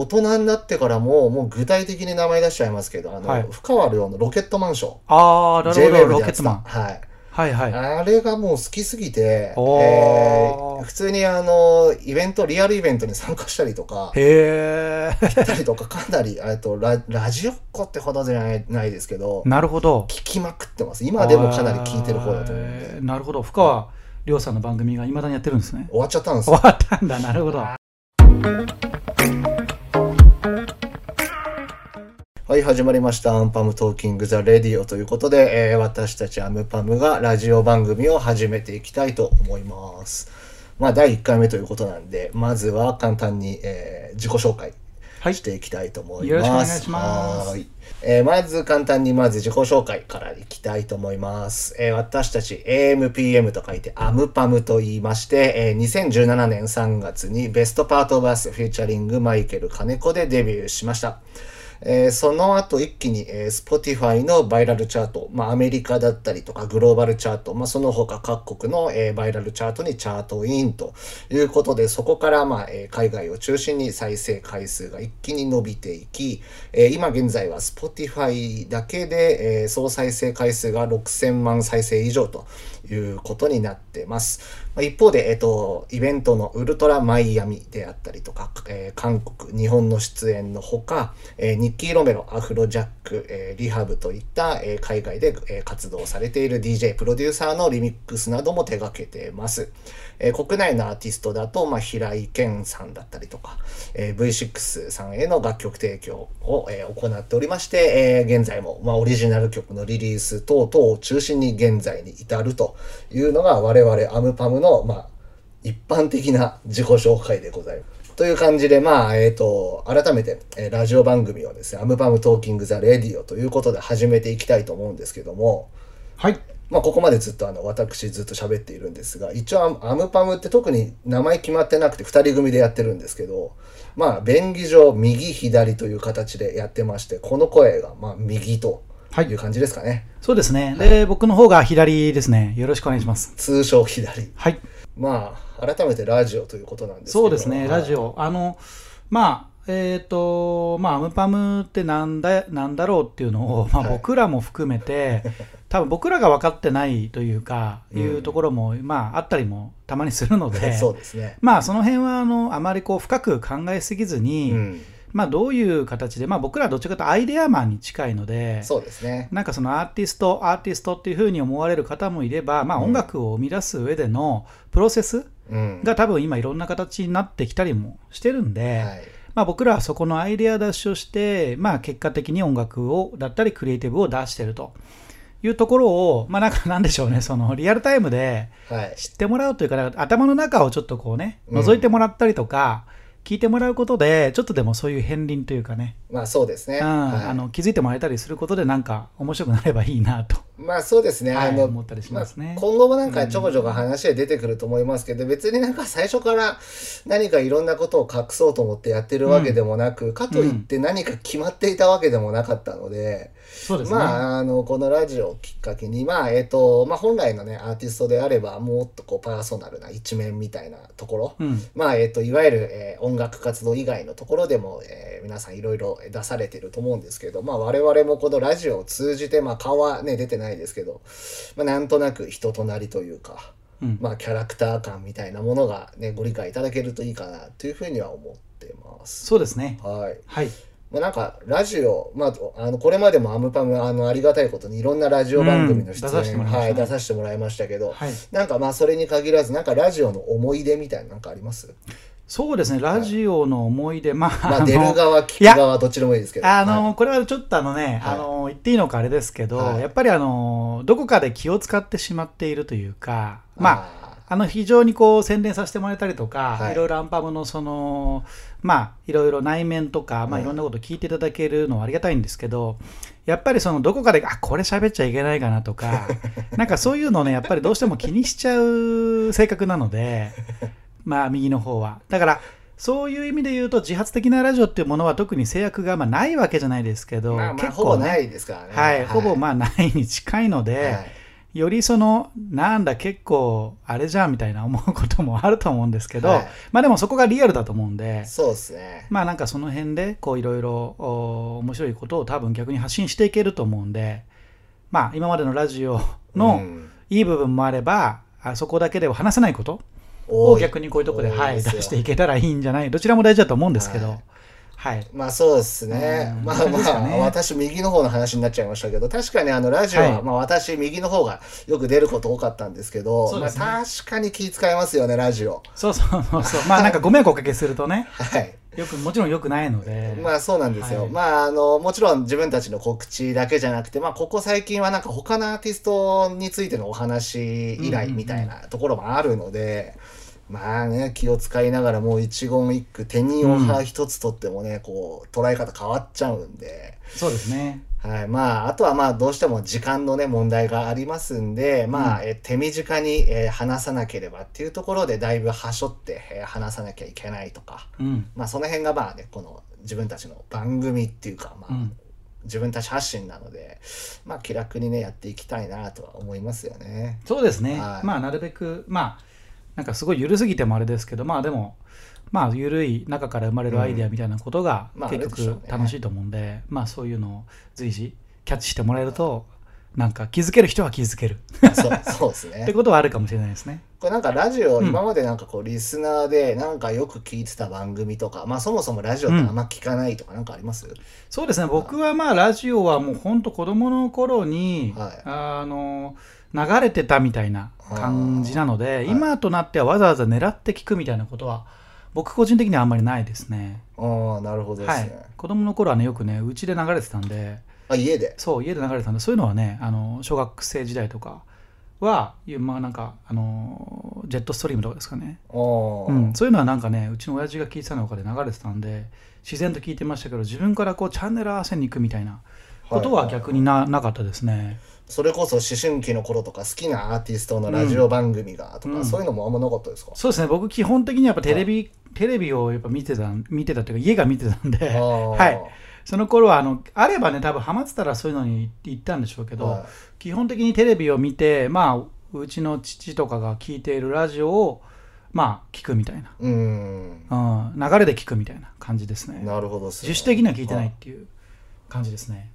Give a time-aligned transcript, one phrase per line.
[0.00, 4.96] 大人になってからも、もう具体的に名前出しちゃいますけど、あの、はい深川亮のロケットマンション。
[5.08, 6.62] ああ、なるほど、ロケットマン。
[6.64, 7.00] はい。
[7.30, 7.74] はいはい。
[7.74, 15.16] あれがもう好きすぎて、えー普通にあの、イベント、リアルイベントに参加したりとか、へえ。
[15.20, 20.02] 行ったりとか、 かなり、えっと、ララジオっ子ってほどじゃないないですけど、なるほど。
[20.08, 21.04] 聞きまくってます。
[21.04, 22.98] 今でもかなり聞いてる方だと思うんで。
[23.00, 23.42] なるほど。
[23.42, 23.88] 深川
[24.26, 25.86] 亮さんの番組がいまだにやってるんですね。
[25.90, 26.60] 終わっちゃったんです終よ。
[26.62, 27.64] わったんだ、なるほど。
[32.54, 33.34] はい、始まりました。
[33.34, 40.30] アムパム Talking the Radio ということで、えー私たちアムパムがラジオ番組を始めていきたいと思います。
[40.78, 44.72] まあ、第1回目ということなんで、まずは簡単に、えー自己紹介
[45.18, 46.28] はいしていきたいと思います。
[46.28, 47.68] よろしくお願いしますはーい
[48.02, 51.74] えーまず簡単にまず自己紹介からいきたいと思います。
[51.80, 61.18] えー私たち AMPM と書いてアムパムと言いまして、えー2017年3月に Best Part of Us featuring マイケル金子でデビューしました。
[61.86, 70.94] えーその後一気に、えー Spotify のバイラルチャート、まあ、アメリカだったりとかグローバルチャート、まあ、その他各国の、えーバイラルチャートにチャートインと
[71.30, 82.46] いうことで、そこから、まあえー海外を中心に再生回数が一気に伸びていき、えー今現在は Spotify だけで、えー総再生回数が6000万再生以上と
[82.90, 84.63] いうことになってます。
[84.74, 99.70] まあ、一方で、えっ、と、イベントのウルトラマイアミであったりとか、えー韓国、日本の出演のほか、えーニッキー・ロメロ、アフロ・ジャック、えーリハブといった、えー海外で、えー活動されている DJ、プロデューサーのリミックスなども手掛けてます。
[100.18, 103.56] えー国内のアーティストだと、まあ、平井堅さんだったりとか、
[103.94, 112.76] えー V6 さんへの楽曲提供を、えー行っておりまして、えー現在も、まあ、オリジナル曲のリリース等々を中心に現在に至ると
[113.12, 115.08] いうのが我々アムパムの、まあ、
[115.62, 118.12] 一般的な自己紹介でございます。
[118.16, 125.68] という感じで、まあ、えっ、と、改めて、えーラジオ番組をですね、アムパム Talking the Radio ということで始めていきたいと思うんですけども、
[126.16, 126.38] はい。
[126.70, 133.52] まあ、ここまでずっとあの、私ずっと喋っているんですが、一応アムパムって特に名前決まってなくて二人組でやってるんですけど、
[133.96, 138.82] まあ、便宜上、右左という形でやってまして、この声が、まあ、右と
[139.14, 140.08] はいいう感じですかね。
[140.20, 140.74] そうですね。
[140.76, 142.52] で、僕の方が左ですね。
[142.56, 143.32] よろしくお願いします。
[143.36, 144.32] 通称左。
[144.34, 144.58] はい。
[144.96, 148.06] まあ、改めてラジオということなんですけどそうですね、ラジオ。
[148.06, 148.14] オ。
[148.20, 148.58] あの、
[149.10, 155.22] まあ、えっ、と、まあ、アムパムってなんだ、なんだろうっていうのを、まあ、はい僕らも含めて、
[155.70, 161.36] 多分僕らが分かってないというか、いうところも、まあ、あったりもたまにするので、 そうですね。
[161.40, 164.80] まあ、その辺は、あの、あまりこう、深く考えすぎずに、うん。
[165.14, 169.28] まあ、どういう形で、まあ、僕らはどっちかというとアイデアマンに近いので、そうですね。
[169.30, 175.82] なんかそのアーティスト、アーティストっていうふうに思われる方もいれば、まあ、うん音楽を生み出す上でのプロセスうん。
[175.84, 179.02] が多分今いろんな形になってきたりもしてるんで、はい。
[179.36, 184.72] まあ、僕らはそこのアイデア出しをして、まあ、結果的に音楽をだったりクリエイティブを出してると
[185.42, 188.94] いうところを、まあ、なんかなんでしょうねそのリアルタイムではい。
[188.96, 192.84] 知ってもらうというか頭の中をちょっとこうねうん覗いてもらったりとか、
[193.24, 196.78] 聞いてもらうことでちょっとでもそういう片鱗というかね、まあそうですね。
[196.78, 197.24] うんはい。
[197.24, 201.34] あの気づいてもらえたりすることでなんか面白くなればいいなと、まあそうですね。
[201.34, 202.54] はいあの、思ったりしますね。
[202.56, 206.58] あ今後もなんかちょこちょこ話で出てくると思いますけど、別になんか最初から
[207.06, 221.60] 何かいろんなことを隠そうと思ってやってるわけでもなく、かといって何か決まっていたわけでもなかったので、そうですね、まあ、あの、このラジオをきっかけに、まあ、えっ、と、まあ本来のね、アーティストであれば、もっとこうパーソナルな一面みたいなところ、うん。
[221.74, 231.00] まあ、えっ、と、いわゆる、えー音楽活動以外のところでも、えー皆さんいろいろ出されてると思うんですけど、まあ、我々もこのラジオを通じて、まあ、顔はね、出てないですけど、
[231.56, 233.52] まあ、なんとなく人となりというか、
[233.82, 233.98] うん。
[234.00, 239.26] まあ、キャラクター感みたいなものがね、ご理解いただけるといいかな、というふうには思ってます。
[239.26, 239.80] そうですね。
[239.82, 240.18] はい。
[240.26, 240.50] はい
[240.94, 246.44] まあ、なんか、ラジオ、まあ、あの、これまでもアムパム、あの、ありがたいことにいろんなラジオ番組の出演、らいましたね。
[246.44, 248.10] はい、出させてもらいましたけど、はい。
[248.30, 251.74] なんかまあ、それに限らず、なんかラジオの思い出みたいななんかあります？
[252.26, 256.46] そうですねラジオの思い出、まあまあ、の出る側、聞く側、どっちでもいいですけど。
[256.48, 256.94] あの、はい。
[256.94, 258.14] これはちょっとあのね、はい。
[258.14, 259.80] あの言っていいのかあれですけど、はい。
[259.80, 268.24] やっぱりあのどこかで気を使ってしまっているというか、まあ、ああの非常にこう宣伝させてもらえたりとか、はいい、ろいろアンパムのその、
[268.62, 272.78] まあ、いろいろ内面とか、まあ、うんいろんなこと聞いていただけるのはありがたいんですけど、
[273.26, 276.08] やっぱりそのどこかで、あこれ喋っちゃいけないかなとか、
[276.56, 280.32] なんかそういうのをね、やっぱりどうしても気にしちゃう性格なので、
[281.04, 282.00] まあ、右の方は。
[282.08, 282.40] だから
[282.76, 288.68] そういう意味で言うと、自発的なラジオっていうものは特に制約がまあないわけじゃないですけど、まあまあ、結構ねほぼないですからね。
[288.74, 291.23] はい、ほぼまあ、あないに近いので、はい
[291.54, 296.46] よりそのなんだ結構あれじゃんみたいな思うこともあると思うんですけど、はい。
[296.72, 299.06] まあでもそこがリアルだと思うんでそうですね。
[299.08, 304.24] まあなんかその辺でこういろいろお面白いことを多分逆に発信していけると思うんで
[304.90, 306.00] まあ今までのラジオ
[306.34, 306.90] のうん。
[307.10, 309.80] いい部分もあれば、あそこだけでは話せないこと
[310.26, 314.18] を逆にこういうところで、はい、出していけたらいいんじゃないどちらも大事だと思うんですけど、はい
[314.84, 316.34] はい、まあそうですね。
[316.40, 325.62] うんまあまあ、ね私右の方の話になっちゃいましたけど、確かにあのラジオは、はいまあ私右の方がよく出ること多かったんですけど、ねまあ確かに気遣いますよね、ラジオ。
[325.74, 328.54] そうそうそうそうまあなんかご迷惑おかけするとね はい。
[328.76, 331.04] よくもちろんよくないので、まあそうなんですよ。
[331.04, 339.94] はいまああの、もちろん自分たちの告知だけじゃなくて、まあここ最近はなんか他のアーティストについてのお話依頼みたいなところもあるので、
[340.48, 347.84] まあね、気を使いながらもう一言一句、手におは一つとってもね、こう捉え方変わっちゃうんで、そうですね。
[347.98, 348.28] はい。
[348.28, 358.26] まあ、あとはまあ、どうしても時間のね、問題がありますんで、まあ、え手短に、えー話さなければっていうところで、だいぶはしょって、えー話さなきゃいけないとか、うん。
[358.36, 361.96] まあ、その辺がまあね、この自分たちの番組っていうか、まあ、うん。
[362.44, 363.80] 自分たち発信なので、
[364.26, 367.20] まあ、気楽にね、やっていきたいなとは思いますよね。
[367.24, 368.06] そうですね、はい。
[368.06, 369.33] まあなるべくまあ
[369.76, 371.76] なんかすごい緩すぎてもあれですけどまあでも
[372.30, 377.44] まあ緩い中から生まれるアイデアみたいなことがまあ結局楽しいと思うんで、まあそういうのを
[377.74, 379.46] 随時キャッチしてもらえると
[379.96, 381.38] なんか気づける人は気づける。
[381.72, 382.72] そう、そうです ってね。
[382.72, 383.80] ことはあるかもしれないですね。
[384.00, 384.86] これなんかラジオ、うん。
[384.88, 390.92] 今までなんかこう、リスナーでなんかよく聞いてた番組とか、まあ、そもそもラジオってあんま聞かないとかなんかあります、
[391.30, 391.66] そうですね。
[391.68, 395.22] 僕はまあラジオはもう本当子供の頃に、はい。
[395.24, 396.16] あの
[396.54, 399.10] 流れてたみたいな感じなので、い。
[399.10, 401.66] 今となってはわざわざ狙って聞くみたいなことは
[402.14, 403.82] 僕個人的にはあんまりないですね。
[403.98, 405.02] ああ、なるほどですはい。
[405.04, 407.58] ね。、子供の頃はねよくねうちで流れてたんで
[407.88, 408.34] あ、家で？
[408.38, 411.42] そう家で流れてたんでそういうのはねあの小学生時代とか
[412.00, 419.06] はまあなんかあのジェットストリームとかですかね、うん、そういうのはなんかねうちの親父が聞いてたのとかで流れてたんで
[419.42, 422.40] 自然と聞いてましたけど自分からこうチャンネル合わせに行くみたいな
[422.88, 429.04] ことは逆にな,、なかったですねそれこそ思春期の頃とか好きなアーティストのラジオ番組がとか、うん。
[429.04, 430.46] そういうのもあんまなかったですか、そうですね。
[430.46, 435.60] 僕基本的にやっぱテレビ、テレビをやっぱ見てた見てたというか家が見てたんではい。
[436.04, 439.84] その頃はあのあればね多分ハマってたらそういうのに行ったんでしょうけど、はい。
[440.18, 444.82] 基本的にテレビを見てまあうちの父とかが聞いているラジオを
[445.32, 447.26] まあ聞くみたいな、うーん。
[447.30, 449.40] うん、流れで聞くみたいな感じですね。
[449.44, 449.92] なるほどね。
[449.92, 451.26] 自主的には聞いてないっていう
[451.88, 452.50] 感じですね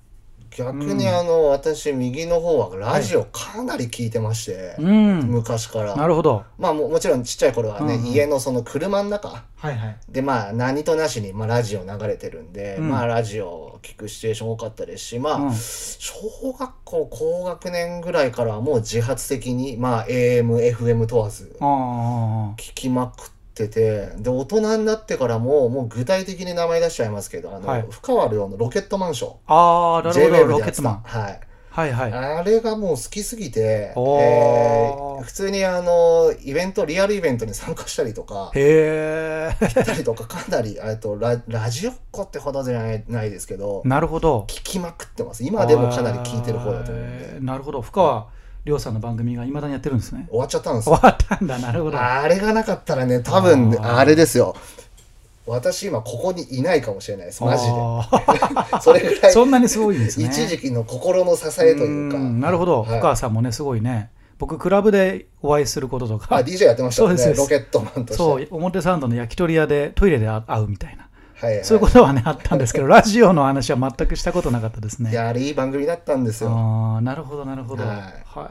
[0.55, 5.19] 逆にあの、私右の方はラジオかなり聞いてまして、うん。
[5.27, 5.95] 昔から。
[5.95, 6.43] なるほど。
[6.57, 8.05] まあももちろんちっちゃい頃はね、うんうん。
[8.07, 9.29] 家のその車の中。
[9.29, 9.97] はいはい。
[10.09, 12.89] でまあ何となしに、まあ、ラジオ流れてるんで、うん。
[12.89, 15.53] まあラジオを聞くシチュエーション多かったですしまあ、うん。
[15.53, 27.85] 小学校高学年ぐらいからはもう自発的にまあ AMFM 問わず聞きまくっててで大人になってからももう具体的に名前出しちゃいますけどあの、はい。
[27.89, 29.37] 深川亮のロケットマンション。
[29.47, 31.01] ああなるほ J-Wave どロケットマン。
[31.03, 31.39] はい。
[31.69, 32.13] はいはい。
[32.13, 34.21] あれがもう好きすぎて、おー。
[34.21, 44.45] えー普通にあのイベントリアルイベントに参加したりとかへえしたりとか かなりえっとララジオっ子ってほどじゃないないですけどなるほど。
[44.47, 45.43] 聞きまくってます。
[45.43, 47.37] 今でもかなり聞いてる方だと思うんで。
[47.41, 47.81] なるほど。
[47.81, 48.27] 深川
[48.65, 50.27] 亮さんの番組がいまだにやってるんですね。
[50.29, 50.89] 終わっちゃったんです。
[50.89, 51.99] 終よわったんだなるほど。
[51.99, 54.55] あれがなかったらね多分あれですよ。
[55.47, 57.71] 私今ここにいないかもしれないですマジで。
[57.73, 60.27] あ それぐらいーそんなにすごいんですね。
[60.27, 62.17] 一時期の心の支えというか。
[62.17, 62.89] んなるほど、はい。
[62.89, 64.11] 深川さんもねすごいね。
[64.37, 67.33] 僕クラブでお会いすることとあか DJ やってましたね。
[67.35, 68.23] ロケットマンとして。
[68.23, 71.08] そう表参道の焼き鳥屋でトイレで会うみたいな、
[71.41, 71.65] はいはい。
[71.65, 75.11] そういうことはねあったんですけど ラジオの話は全くしたことなかったですね。
[75.11, 76.51] いやあれいい番組だったんですよ。
[76.51, 77.83] ああなるほどなるほど。
[77.83, 77.95] はい。
[77.97, 78.49] は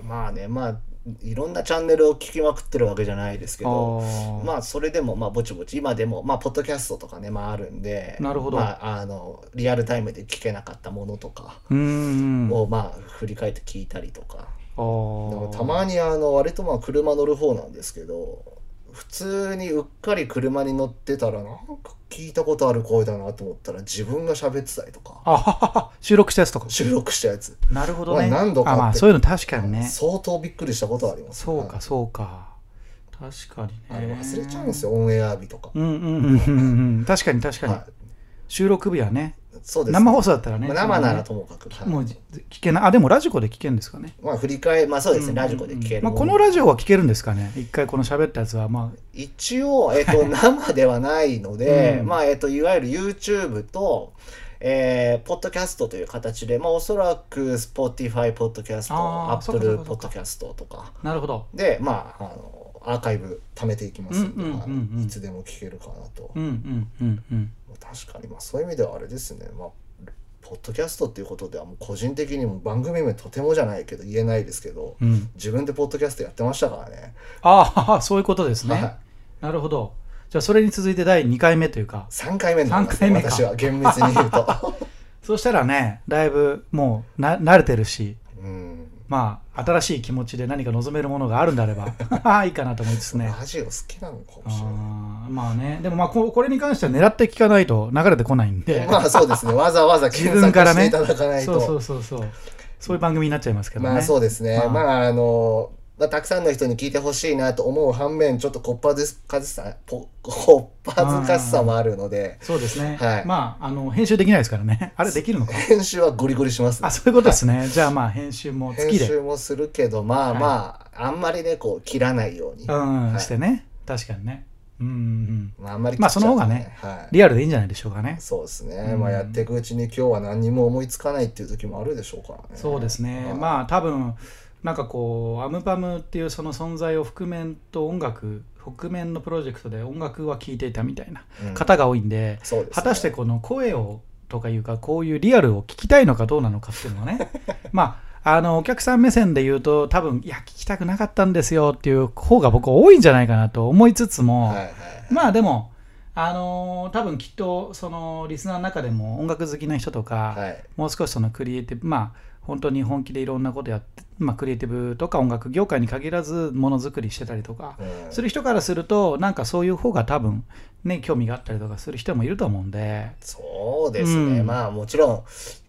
[0.00, 0.04] い。
[0.04, 0.76] まあねまあ
[1.20, 4.02] いろんなチャンネルを聞きまくってるわけじゃないですけど
[4.44, 8.56] まあそれでもまあぼちぼち今でもまあポッドキャストとかねまああるんでなるほど。
[8.56, 14.48] まああのリアルタイムで聞けなかったものとかをまあ振り返って聞いたりとか。
[14.74, 18.61] あたまにあの割とまあ車乗る方なんですけど
[18.92, 25.20] 普通にうっかり車に乗ってたらなんか聞いたことある声だなと思ったら自分が喋ってたりとか。
[25.24, 26.68] あははは収録したやつとか。
[26.68, 27.56] 収録したやつ。
[27.70, 28.28] なるほどね。
[28.28, 28.80] まあ何度かあって。
[28.80, 29.84] あまあそういうの確かにね。
[29.84, 31.44] 相当びっくりしたことはあります。
[31.44, 32.52] そうかそうか。
[33.18, 37.04] 確かにあれね忘れちゃうんですよオンエア日とか、うんうんうんうんうん。
[37.06, 37.84] 確かに確かに、はい。
[38.48, 40.68] 収録日はねそうです生放送だったらね。
[40.68, 41.88] まあ生ならともかく、はい。
[41.88, 42.16] もうじ
[42.50, 44.14] 聞けないあでもラジコで聞けるんですかね。
[44.22, 45.34] まあ振り返まあそうですね、うん。
[45.36, 46.02] ラジコで聞ける。
[46.02, 47.52] まあ、このラジオは聞けるんですかね。
[47.56, 52.06] 一回この喋ったやつはま一応、えっと 生ではないので、うん。
[52.06, 54.12] まあえっといわゆる YouTube と
[54.60, 60.92] えーポッドキャストという形で、まあ、おそらく Spotify ポッドキャスト、Apple ポッドキャストとか。
[61.02, 61.46] なるほど。
[61.52, 64.96] で、まあ、あのアーカイブ貯めていきますんで、うんうんうんうん。
[64.96, 65.04] はい。
[65.04, 66.30] いつでも聞けるかなと。
[66.34, 67.52] うんうんうんうん。
[67.80, 69.68] 確かに、まあ、そういう意味ではあれですね、まあ、
[70.40, 75.30] ポッドキャストっていうことではもう個人的にも番組名とてもじゃないけど言えないですけど、うん。
[75.34, 77.14] 自分でポッドキャストやってましたからね。
[77.42, 78.96] ああそういうことですね、はい。
[79.40, 79.94] なるほど。
[80.30, 82.06] じゃあそれに続いて第2回目というか。
[82.10, 83.08] 3回目になりますね。
[83.08, 83.30] 三回目か。
[83.30, 84.74] 私は厳密に言うと。
[85.22, 88.16] そうしたらねだいぶもうな慣れてるし。
[88.16, 88.21] うん
[89.08, 91.86] まあ新しい気持ちで何か望めるものがあるんであれば
[92.44, 93.34] いいかなと思いつつね。
[93.38, 94.74] ラジオ好きなのかもしれない。
[94.74, 95.80] あーまあね。
[95.82, 101.60] でもまあここれに関しては狙って聞かないと流れてこないんで、まあそうですね、 わざわざ自検分からね索していただかないと。
[101.60, 102.28] そうそうそうそう。
[102.80, 103.90] そういう番組になっちゃいますけどね。
[103.90, 104.68] まあそうですね、まあ。
[104.68, 113.26] まああの、まあ、たくさんの人に聞いてほしいなと思う反面、ちょっとこっぱずかしさ、ぽこっぱずかしさもあるので、そうですね、はい。
[113.26, 114.92] まああの編集できないですからね。
[114.96, 115.52] あれできるのか？
[115.52, 116.82] 編集はゴリゴリします。
[116.82, 122.64] ねあそういうことですね、じゃあまあ編集も編集もするけど、まあまあ、あんまりね、こう、切らないように。
[122.64, 123.20] うん、はい。
[123.20, 123.66] してね。
[123.86, 124.46] 確かにね。
[124.80, 127.14] うんうんまあ、あんまりまあその方がねはい。
[127.14, 128.16] リアルでいいんじゃないでしょうかね。
[128.18, 129.00] そうですね、うん。
[129.00, 132.44] まあやっていくうちに今日は何にも思いつかないっていう時もあるでしょうからね。
[132.56, 133.34] そうですね、はい。
[133.34, 134.14] まあ多分
[134.62, 141.54] なんかこうアムパムっていうその存在を覆面と音楽覆面のプロジェクトで音楽は聴いていたみたいなうん。
[141.54, 142.74] 方が多いんで、そうですね。
[142.74, 147.30] 果たしてこの声をとかいうかこういうリアルを聞きたいのかどうなのかっていうのはね。
[147.72, 154.72] まああのお客さん目線で言うと多分いや聞きたくなかったんですよっていう方が僕は多いんじゃないかなと思いつつも、はいはい
[155.10, 155.72] まあでも
[156.14, 160.64] あの多分きっとそのリスナーの中でも音楽好きな人とか、はい。
[160.76, 168.12] もう少しそのクリエイティブまあ本当に本気でいろんなことやって、まあ、クリエイティブとか音楽業界に限らずものづくりしてたりとかうん。
[168.12, 170.44] する人からするとなんかそういう方が多分
[170.84, 173.12] ね興味があったりとかする人もいると思うんで。
[173.20, 174.46] そうですね、うん。
[174.46, 175.16] まあもちろん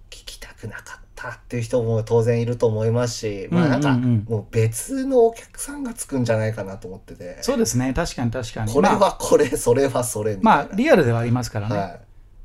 [0.09, 7.93] 聞きたくなかったっていう人も当然いると思いますし、まあなんかもう別のお客さんがつくんじゃないかなと思ってて、そうですね。
[7.93, 8.73] 確かに確かに。
[8.73, 10.37] これまあはこれ、それはそれ。
[10.41, 11.99] まあリアルではありますからね、はい。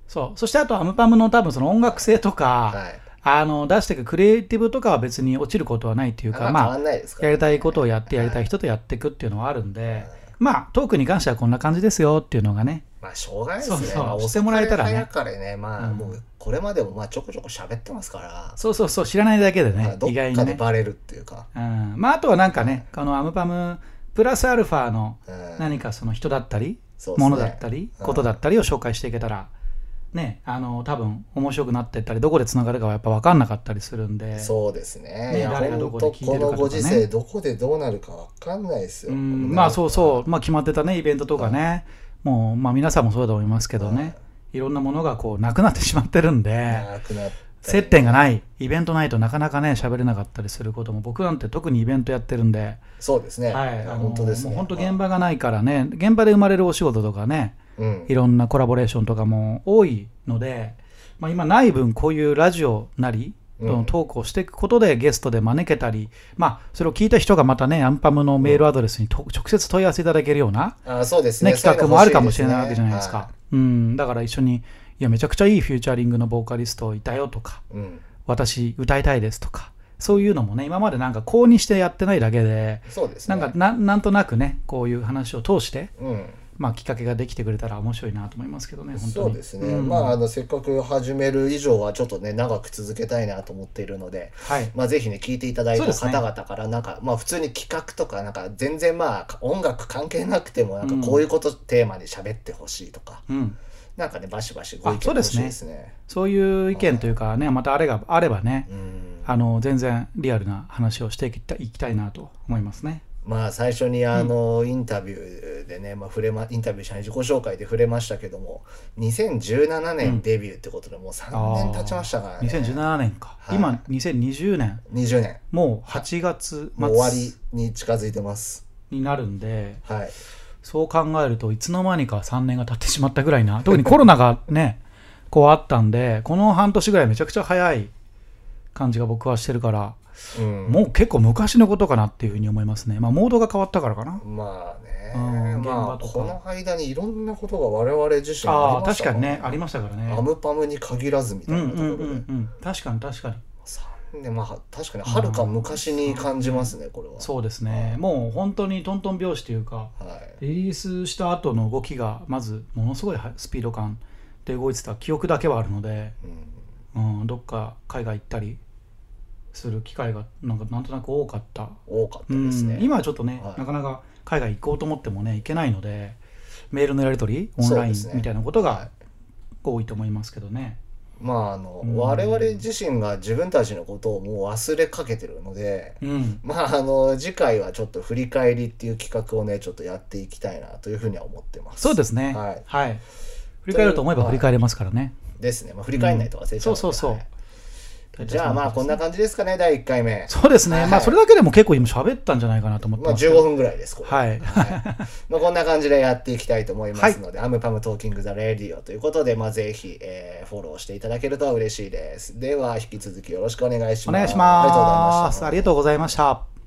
[0.07, 0.39] そう。
[0.39, 10.07] そしてあとアムパムの多分その音楽性とか、はいあの出していくクリエイティブとかは別に落ちることはないっていうかまあやりたいことをやってやりたい人とやっていくっていうのはあるんで、
[10.39, 12.85] まあトークに関してはこんな感じですよっていうのがね。
[13.01, 13.77] まあしょうがないですね。
[13.79, 14.91] そうそうまあしてもらえたらね。
[14.93, 15.97] 早かれね、まあうん。
[15.97, 21.47] もうこれまでもまあちょこちょこ喋ってますから、そうそうそう知らないだけでねまあどっかで意外にね、バレるっていうか。
[21.55, 23.79] うん、まああとはなんかねこのアムパム
[24.15, 25.59] プラスアルファのうん。
[25.59, 26.79] 何かその人だったり、
[27.17, 28.07] ものだったり、うん。
[28.07, 29.49] ことだったりを紹介していけたら
[30.15, 34.39] ねあの多分面白くなってったりどこでつながるかはやっぱ分かんなかったりするんで。
[34.39, 35.33] そうですね。
[35.33, 36.51] ね誰がどこで聞いてるかとかね。
[36.53, 39.13] のご時世どこでどうなるかわかんないですよ。
[39.13, 41.85] うんまあそうそう、まあ、決まってたねイベントとかね、
[42.25, 44.17] もう、まあ、皆さんもそうだと思いますけどね、
[44.53, 44.59] い。
[44.59, 47.35] ろんなものがこうなくなってしまってるんで、なくなったり。
[47.61, 53.53] 接点がないイベントないとなかなかね喋れなかったりすることも僕なんて特にイベントやってるんで、そうですね。
[53.53, 54.51] はい、本当ですね。
[54.51, 55.89] もう本当現場がないからね。
[55.93, 57.55] 現場で生まれるお仕事とかね。
[57.63, 57.68] うん
[58.09, 60.75] いろんなコラボレーションとかも多いので、
[61.19, 71.51] まあ、今ない分こういうラジオなりうんトークをしていくことでゲストで招けたり、まあ、それを聞いた人がまたねアンパムのメールアドレスにと直接問い合わせいただけるような、あそうですね。
[71.53, 73.31] ね、企画もあるかもしれないわけじゃないですはか。
[73.51, 74.63] うん、だから一緒にい
[75.01, 77.77] やめちゃくちゃいいフューチャリングのボーカリストいたよとかい。
[77.77, 78.01] うん。
[78.27, 83.37] 私歌いたいですとかそういうのもね今までなんか公にしてやってないだけでそうですね。
[83.37, 86.27] なんかななんとなくねこういう話を通して、うん。
[86.59, 94.71] まあ、きっかけができてくれたら面白いなと思いますけどね本当にそうですね、んまああのせっかく始める以上はちょっとね長く続けたいなと思っているので、はい。
[94.75, 103.57] まあ、ぜひね聞いていただいた方々からなんか、まあ普通に企画とかなんか全然まあ音楽関係なくてもなんかこういうことテーマで喋ってほしいとか、うん、
[103.97, 105.45] なんかねバシバシご意見あそうですね。
[105.45, 105.95] 欲しいですね。
[106.09, 109.09] そういう意見というかねまたあれがあればねうん。
[109.29, 118.65] あの全然リアルな話をしていきたいいきたいなと思いますねまあ最初にあのインタビューでね、まあ、触れまインタビューした自己紹介で触れましたけども
[118.99, 123.57] 2017年デビューってことでもう3年経ちましたからね、2017年か、はい。
[123.59, 124.81] 今2020年。
[124.95, 125.37] 20年。
[125.53, 128.67] もう8月もう終わ末りに近づいてます。
[128.91, 130.11] になるんではい。
[130.63, 133.63] そう考えるといつの間にか3年が経ってしまったぐらいな。
[133.63, 134.81] 特にコロナがね
[135.29, 137.91] こうあったんでこの半年ぐらいめちゃくちゃ早い
[138.73, 139.95] 感じが僕はしてるから、
[140.39, 140.69] うん。
[140.69, 143.01] もう結構昔のことかなっていうふうに思いますね。
[143.01, 144.21] まあモードが変わったからかな。
[144.25, 146.13] まあね、うんまあ現場とか。
[146.13, 149.41] この間にいろんなことが我々自身ああありました確かにね。
[149.43, 150.13] ありましたからね。
[150.13, 153.35] アムパムに限らずみたうんうんいなところで、うんうん確かに確かに。
[153.65, 157.21] 3年まあ確かにはるか昔に感じますねこれは。
[157.21, 157.97] そうですね。
[157.99, 160.47] もう本当にトントン拍子というかはい。
[160.47, 163.99] リリースした後の動きがまずものすごいはスピード感
[164.45, 167.21] で動いてた記憶だけはあるので、うん。
[167.21, 168.57] うん、どっか海外行ったり
[169.59, 172.79] する機会がなんかなんとなく多かった、多かったうんですね。
[172.81, 173.61] 今はちょっとね、はい。
[173.61, 176.15] なかなか海外行こうと思ってもね行けないので
[176.71, 178.91] メールのやり取りオンラインみたいなことはがい。
[179.65, 180.79] 多いと思いますけどね。
[181.21, 181.97] まああの、うん。
[181.97, 191.81] 我々自身が自分たちのことをもう忘れかけてるので、うん、まああの次回はちょっと振り返りっていう企画をねちょっとやっていきたいなというふうには思ってます。
[191.81, 193.01] そうですね、はい。
[193.63, 195.13] 振り返ろうと思えば振り返れますからね。
[195.41, 195.73] ですね。
[195.75, 197.27] まあ振り返んないと忘れちゃうので、そうそうそうはい
[198.27, 200.27] じゃあまあこんな感じですかね第1回目。
[200.29, 203.27] そうですね、はいまあそれだけでも結構今喋ったんじゃないかなと思ってまあます。
[203.27, 203.97] 15分ぐらいです。
[203.97, 204.41] これはい
[205.29, 212.41] まあこんな感じでやっていきたいと思いますので、アムパム Talking the Radio ということで、まあぜひ、えーフォローしていただけると嬉しいです。
[212.41, 214.09] では引き続きよろしくお願いします。
[214.09, 215.45] お願いしありがとうございましたます。
[215.45, 216.58] ありがとうございました。